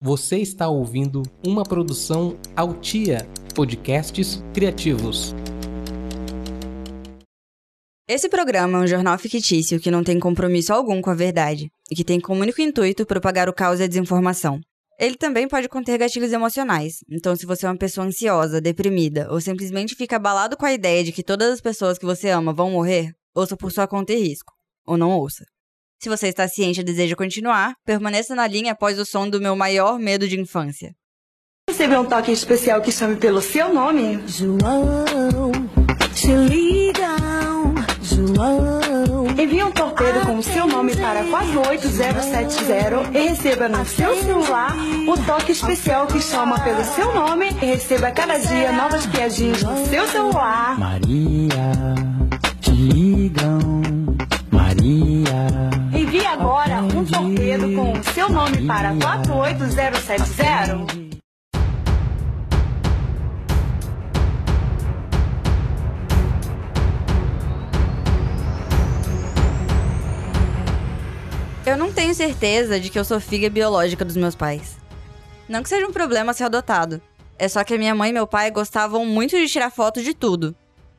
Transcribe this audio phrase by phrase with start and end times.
[0.00, 5.34] Você está ouvindo uma produção Altia Podcasts Criativos.
[8.08, 11.96] Esse programa é um jornal fictício que não tem compromisso algum com a verdade e
[11.96, 14.60] que tem como único intuito propagar o caos e a desinformação.
[15.00, 19.40] Ele também pode conter gatilhos emocionais, então se você é uma pessoa ansiosa, deprimida ou
[19.40, 22.70] simplesmente fica abalado com a ideia de que todas as pessoas que você ama vão
[22.70, 24.52] morrer, ouça por sua conta e risco.
[24.86, 25.44] Ou não ouça.
[26.00, 29.56] Se você está ciente e deseja continuar, permaneça na linha após o som do meu
[29.56, 30.94] maior medo de infância.
[31.68, 34.22] Receber um toque especial que chame pelo seu nome?
[34.28, 35.50] João,
[36.14, 39.26] te ligam, João.
[39.36, 44.76] Envie um torpedo com o seu nome para 48070 e receba no seu celular
[45.08, 49.84] o toque especial que chama pelo seu nome e receba cada dia novas piadinhas no
[49.86, 50.78] seu celular.
[50.78, 51.72] Maria,
[57.56, 61.08] com o seu nome para 48070.
[71.64, 74.76] Eu não tenho certeza de que eu sou filha biológica dos meus pais.
[75.48, 77.00] Não que seja um problema ser adotado.
[77.38, 80.12] É só que a minha mãe e meu pai gostavam muito de tirar foto de
[80.12, 80.54] tudo.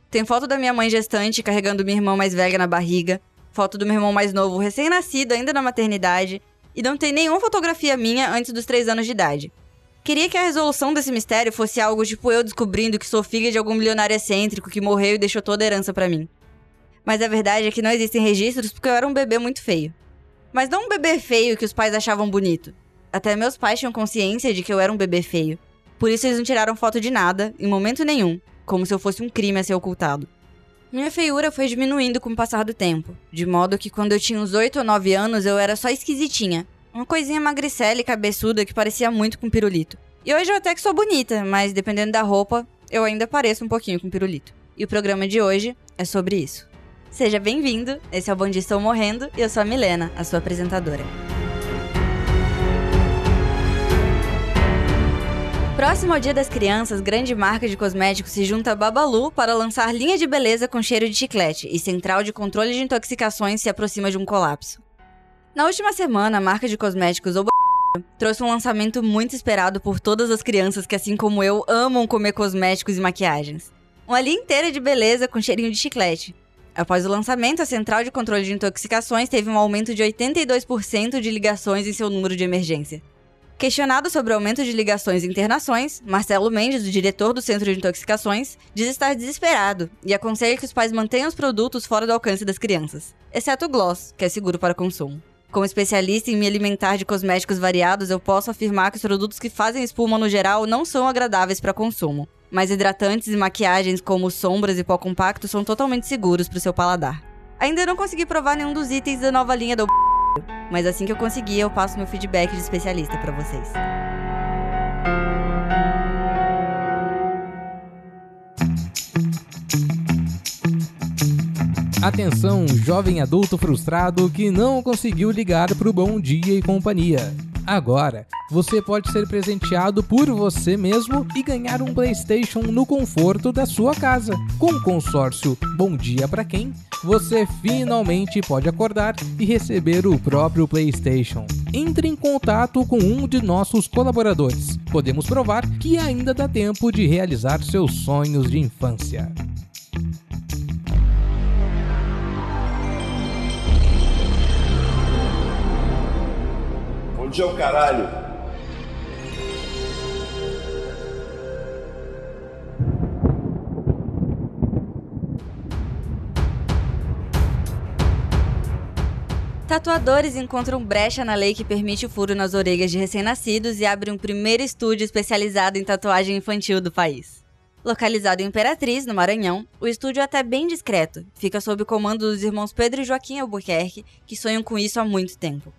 [0.09, 3.21] Tem foto da minha mãe gestante carregando minha irmã mais velha na barriga,
[3.51, 6.41] foto do meu irmão mais novo recém-nascido ainda na maternidade,
[6.75, 9.51] e não tem nenhuma fotografia minha antes dos 3 anos de idade.
[10.03, 13.57] Queria que a resolução desse mistério fosse algo tipo eu descobrindo que sou filha de
[13.57, 16.27] algum milionário excêntrico que morreu e deixou toda a herança para mim.
[17.03, 19.93] Mas a verdade é que não existem registros porque eu era um bebê muito feio.
[20.53, 22.73] Mas não um bebê feio que os pais achavam bonito.
[23.11, 25.59] Até meus pais tinham consciência de que eu era um bebê feio.
[25.97, 29.21] Por isso eles não tiraram foto de nada, em momento nenhum, como se eu fosse
[29.21, 30.27] um crime a ser ocultado.
[30.91, 34.39] Minha feiura foi diminuindo com o passar do tempo, de modo que quando eu tinha
[34.39, 36.65] uns 8 ou 9 anos eu era só esquisitinha.
[36.91, 39.99] Uma coisinha magricela e cabeçuda que parecia muito com pirulito.
[40.25, 43.67] E hoje eu até que sou bonita, mas dependendo da roupa, eu ainda pareço um
[43.67, 44.51] pouquinho com pirulito.
[44.75, 46.67] E o programa de hoje é sobre isso.
[47.11, 50.23] Seja bem-vindo, esse é o Bom Dia Estou Morrendo e eu sou a Milena, a
[50.23, 51.03] sua apresentadora.
[55.79, 59.95] Próximo ao Dia das Crianças, grande marca de cosméticos se junta a Babalu para lançar
[59.95, 64.11] linha de beleza com cheiro de chiclete e central de controle de intoxicações se aproxima
[64.11, 64.83] de um colapso.
[65.55, 67.49] Na última semana, a marca de cosméticos Oba
[68.17, 72.33] trouxe um lançamento muito esperado por todas as crianças que, assim como eu, amam comer
[72.33, 73.71] cosméticos e maquiagens.
[74.05, 76.35] Uma linha inteira de beleza com cheirinho de chiclete.
[76.75, 81.31] Após o lançamento, a Central de Controle de Intoxicações teve um aumento de 82% de
[81.31, 83.01] ligações em seu número de emergência.
[83.59, 87.77] Questionado sobre o aumento de ligações e internações, Marcelo Mendes, o diretor do Centro de
[87.77, 92.45] Intoxicações, diz estar desesperado e aconselha que os pais mantenham os produtos fora do alcance
[92.45, 95.21] das crianças, exceto o gloss, que é seguro para consumo.
[95.51, 99.49] Como especialista em me alimentar de cosméticos variados, eu posso afirmar que os produtos que
[99.49, 104.79] fazem espuma no geral não são agradáveis para consumo, mas hidratantes e maquiagens como sombras
[104.79, 107.21] e pó compacto são totalmente seguros para o seu paladar.
[107.59, 109.85] Ainda não consegui provar nenhum dos itens da nova linha do
[110.71, 113.71] mas assim que eu conseguir, eu passo meu feedback de especialista para vocês.
[122.01, 127.33] Atenção, jovem adulto frustrado que não conseguiu ligar pro Bom Dia e Companhia.
[127.69, 133.63] Agora, você pode ser presenteado por você mesmo e ganhar um PlayStation no conforto da
[133.63, 134.33] sua casa.
[134.57, 140.67] Com o consórcio Bom Dia para quem, você finalmente pode acordar e receber o próprio
[140.67, 141.45] PlayStation.
[141.71, 144.75] Entre em contato com um de nossos colaboradores.
[144.91, 149.31] Podemos provar que ainda dá tempo de realizar seus sonhos de infância.
[157.39, 158.05] Dia, o caralho.
[169.65, 174.11] Tatuadores encontram brecha na lei que permite o furo nas orelhas de recém-nascidos e abre
[174.11, 177.41] um primeiro estúdio especializado em tatuagem infantil do país.
[177.85, 182.29] Localizado em Imperatriz, no Maranhão, o estúdio é até bem discreto, fica sob o comando
[182.29, 185.73] dos irmãos Pedro e Joaquim Albuquerque, que sonham com isso há muito tempo.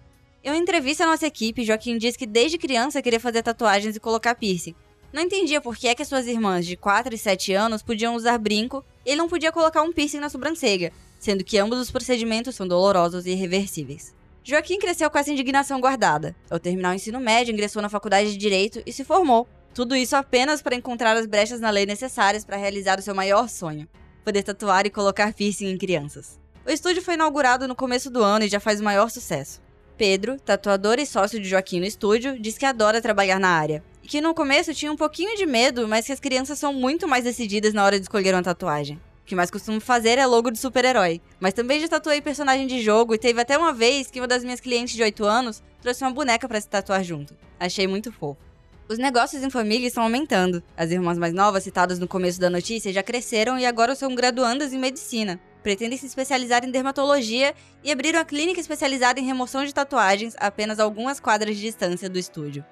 [0.45, 4.35] Uma entrevista à nossa equipe, Joaquim diz que desde criança queria fazer tatuagens e colocar
[4.35, 4.75] piercing.
[5.13, 8.39] Não entendia por que é que suas irmãs de 4 e 7 anos podiam usar
[8.39, 12.55] brinco e ele não podia colocar um piercing na sobrancelha, sendo que ambos os procedimentos
[12.55, 14.15] são dolorosos e irreversíveis.
[14.43, 16.35] Joaquim cresceu com essa indignação guardada.
[16.49, 19.47] Ao terminar o ensino médio, ingressou na faculdade de Direito e se formou.
[19.75, 23.49] Tudo isso apenas para encontrar as brechas na lei necessárias para realizar o seu maior
[23.49, 23.87] sonho:
[24.25, 26.41] poder tatuar e colocar piercing em crianças.
[26.67, 29.61] O estúdio foi inaugurado no começo do ano e já faz o maior sucesso.
[30.01, 33.85] Pedro, tatuador e sócio de Joaquim no estúdio, diz que adora trabalhar na área.
[34.03, 37.07] E que no começo tinha um pouquinho de medo, mas que as crianças são muito
[37.07, 38.97] mais decididas na hora de escolher uma tatuagem.
[38.97, 41.21] O que mais costumo fazer é logo de super-herói.
[41.39, 44.43] Mas também já tatuei personagem de jogo e teve até uma vez que uma das
[44.43, 47.37] minhas clientes de 8 anos trouxe uma boneca para se tatuar junto.
[47.59, 48.41] Achei muito fofo.
[48.89, 50.63] Os negócios em família estão aumentando.
[50.79, 54.73] As irmãs mais novas, citadas no começo da notícia, já cresceram e agora são graduandas
[54.73, 55.39] em medicina.
[55.63, 60.47] Pretendem se especializar em dermatologia e abriram a clínica especializada em remoção de tatuagens a
[60.47, 62.65] apenas algumas quadras de distância do estúdio.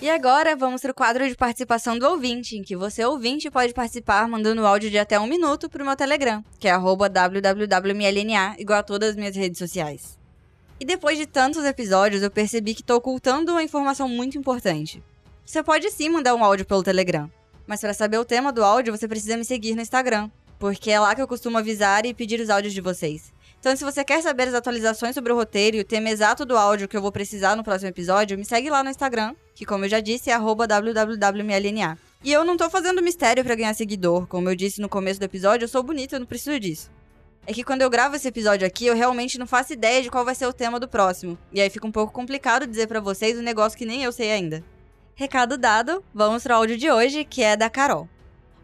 [0.00, 3.72] E agora vamos para o quadro de participação do ouvinte, em que você, ouvinte, pode
[3.72, 8.80] participar mandando áudio de até um minuto para o meu Telegram, que é www.mlna, igual
[8.80, 10.18] a todas as minhas redes sociais.
[10.78, 15.02] E depois de tantos episódios, eu percebi que estou ocultando uma informação muito importante.
[15.42, 17.30] Você pode sim mandar um áudio pelo Telegram,
[17.66, 21.00] mas para saber o tema do áudio, você precisa me seguir no Instagram, porque é
[21.00, 23.32] lá que eu costumo avisar e pedir os áudios de vocês.
[23.58, 26.56] Então, se você quer saber as atualizações sobre o roteiro e o tema exato do
[26.56, 29.86] áudio que eu vou precisar no próximo episódio, me segue lá no Instagram, que como
[29.86, 31.98] eu já disse é www.mlna.
[32.22, 35.24] E eu não tô fazendo mistério para ganhar seguidor, como eu disse no começo do
[35.24, 36.90] episódio, eu sou bonita, eu não preciso disso
[37.46, 40.24] é que quando eu gravo esse episódio aqui, eu realmente não faço ideia de qual
[40.24, 41.38] vai ser o tema do próximo.
[41.52, 44.32] E aí fica um pouco complicado dizer para vocês um negócio que nem eu sei
[44.32, 44.64] ainda.
[45.16, 48.08] Recado dado, vamos pro áudio de hoje, que é da Carol.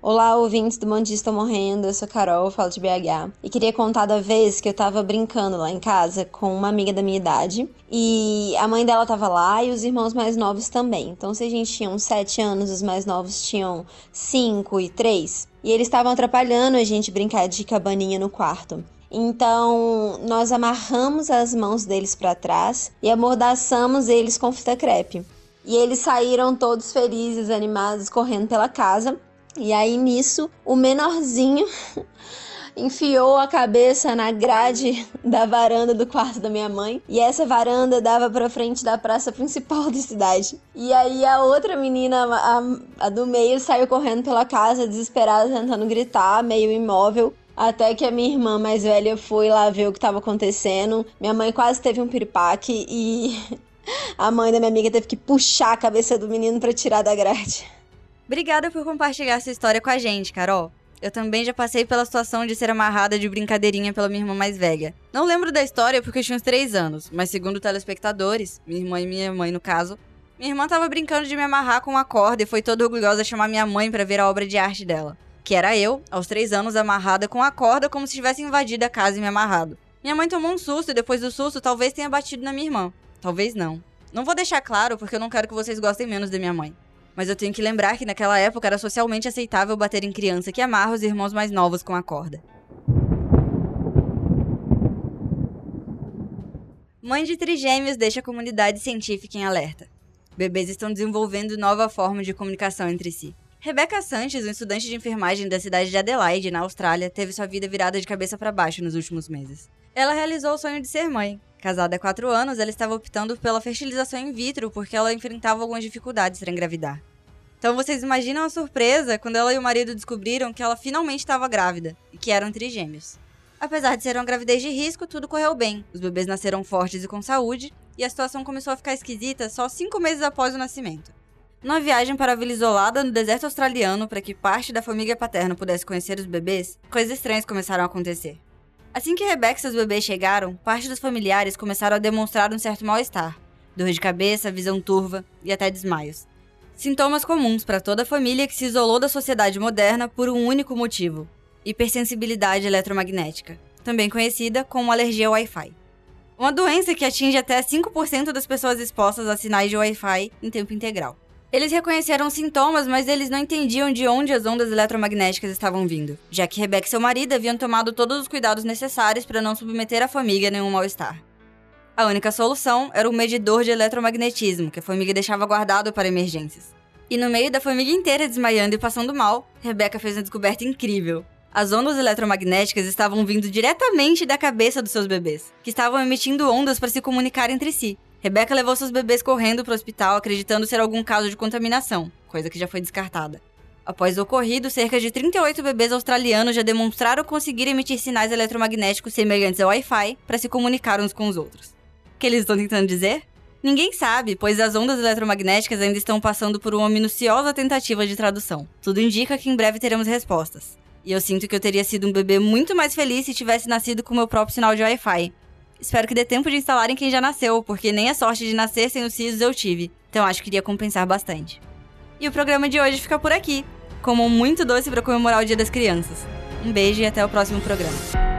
[0.02, 3.30] Olá, ouvintes do Estou Morrendo, eu sou Carol, falo de BH.
[3.40, 6.92] E queria contar da vez que eu tava brincando lá em casa com uma amiga
[6.92, 7.68] da minha idade.
[7.88, 11.10] E a mãe dela tava lá e os irmãos mais novos também.
[11.10, 15.46] Então, se a gente tinha uns 7 anos, os mais novos tinham 5 e 3.
[15.62, 18.84] E eles estavam atrapalhando a gente brincar de cabaninha no quarto.
[19.08, 25.24] Então, nós amarramos as mãos deles para trás e amordaçamos eles com fita crepe.
[25.70, 29.16] E eles saíram todos felizes, animados, correndo pela casa.
[29.56, 31.64] E aí nisso, o menorzinho
[32.76, 37.00] enfiou a cabeça na grade da varanda do quarto da minha mãe.
[37.08, 40.60] E essa varanda dava para frente da praça principal da cidade.
[40.74, 45.86] E aí a outra menina, a, a do meio, saiu correndo pela casa, desesperada, tentando
[45.86, 47.32] gritar, meio imóvel.
[47.56, 51.06] Até que a minha irmã mais velha foi lá ver o que estava acontecendo.
[51.20, 53.38] Minha mãe quase teve um piripaque e
[54.16, 57.14] a mãe da minha amiga teve que puxar a cabeça do menino para tirar da
[57.14, 57.66] grade.
[58.26, 60.70] Obrigada por compartilhar essa história com a gente, Carol.
[61.02, 64.58] Eu também já passei pela situação de ser amarrada de brincadeirinha pela minha irmã mais
[64.58, 64.94] velha.
[65.12, 69.00] Não lembro da história porque eu tinha uns 3 anos, mas segundo telespectadores, minha irmã
[69.00, 69.98] e minha mãe no caso,
[70.38, 73.48] minha irmã tava brincando de me amarrar com uma corda e foi toda orgulhosa chamar
[73.48, 75.16] minha mãe para ver a obra de arte dela.
[75.42, 78.88] Que era eu, aos 3 anos, amarrada com a corda como se tivesse invadido a
[78.88, 79.76] casa e me amarrado.
[80.02, 82.92] Minha mãe tomou um susto e depois do susto talvez tenha batido na minha irmã.
[83.20, 83.82] Talvez não.
[84.12, 86.74] Não vou deixar claro porque eu não quero que vocês gostem menos da minha mãe.
[87.14, 90.62] Mas eu tenho que lembrar que naquela época era socialmente aceitável bater em criança que
[90.62, 92.42] amarra os irmãos mais novos com a corda.
[97.02, 99.88] Mãe de trigêmeos deixa a comunidade científica em alerta.
[100.36, 103.34] Bebês estão desenvolvendo nova forma de comunicação entre si.
[103.58, 107.68] Rebecca Sanches, uma estudante de enfermagem da cidade de Adelaide, na Austrália, teve sua vida
[107.68, 109.68] virada de cabeça para baixo nos últimos meses.
[109.94, 111.38] Ela realizou o sonho de ser mãe.
[111.60, 115.84] Casada há quatro anos, ela estava optando pela fertilização in vitro porque ela enfrentava algumas
[115.84, 117.02] dificuldades para engravidar.
[117.58, 121.46] Então vocês imaginam a surpresa quando ela e o marido descobriram que ela finalmente estava
[121.46, 123.18] grávida e que eram trigêmeos.
[123.60, 125.84] Apesar de ser uma gravidez de risco, tudo correu bem.
[125.92, 129.68] Os bebês nasceram fortes e com saúde, e a situação começou a ficar esquisita só
[129.68, 131.12] cinco meses após o nascimento.
[131.62, 135.54] Numa viagem para a vila isolada no deserto australiano para que parte da família paterna
[135.54, 138.38] pudesse conhecer os bebês, coisas estranhas começaram a acontecer.
[138.92, 142.84] Assim que Rebecca e seus bebês chegaram, parte dos familiares começaram a demonstrar um certo
[142.84, 143.38] mal-estar,
[143.76, 146.26] dor de cabeça, visão turva e até desmaios.
[146.74, 150.74] Sintomas comuns para toda a família que se isolou da sociedade moderna por um único
[150.74, 151.28] motivo:
[151.64, 155.72] hipersensibilidade eletromagnética, também conhecida como alergia ao Wi-Fi.
[156.36, 160.72] Uma doença que atinge até 5% das pessoas expostas a sinais de Wi-Fi em tempo
[160.72, 161.16] integral.
[161.52, 166.46] Eles reconheceram sintomas, mas eles não entendiam de onde as ondas eletromagnéticas estavam vindo, já
[166.46, 170.06] que Rebecca e seu marido haviam tomado todos os cuidados necessários para não submeter a
[170.06, 171.20] família a nenhum mal-estar.
[171.96, 176.72] A única solução era um medidor de eletromagnetismo que a família deixava guardado para emergências.
[177.10, 181.26] E no meio da família inteira desmaiando e passando mal, Rebecca fez uma descoberta incrível.
[181.52, 186.78] As ondas eletromagnéticas estavam vindo diretamente da cabeça dos seus bebês, que estavam emitindo ondas
[186.78, 187.98] para se comunicar entre si.
[188.20, 192.50] Rebecca levou seus bebês correndo para o hospital, acreditando ser algum caso de contaminação, coisa
[192.50, 193.40] que já foi descartada.
[193.84, 199.60] Após o ocorrido, cerca de 38 bebês australianos já demonstraram conseguir emitir sinais eletromagnéticos semelhantes
[199.60, 201.80] ao Wi-Fi para se comunicar uns com os outros
[202.20, 203.22] que eles estão tentando dizer?
[203.62, 208.68] Ninguém sabe, pois as ondas eletromagnéticas ainda estão passando por uma minuciosa tentativa de tradução.
[208.80, 210.78] Tudo indica que em breve teremos respostas.
[211.04, 214.02] E eu sinto que eu teria sido um bebê muito mais feliz se tivesse nascido
[214.02, 215.32] com meu próprio sinal de Wi-Fi.
[215.80, 218.90] Espero que dê tempo de instalarem quem já nasceu, porque nem a sorte de nascer
[218.90, 219.90] sem os sisos eu tive.
[220.10, 221.60] Então acho que iria compensar bastante.
[222.20, 223.64] E o programa de hoje fica por aqui.
[224.02, 226.26] Como muito doce para comemorar o Dia das Crianças.
[226.64, 228.29] Um beijo e até o próximo programa.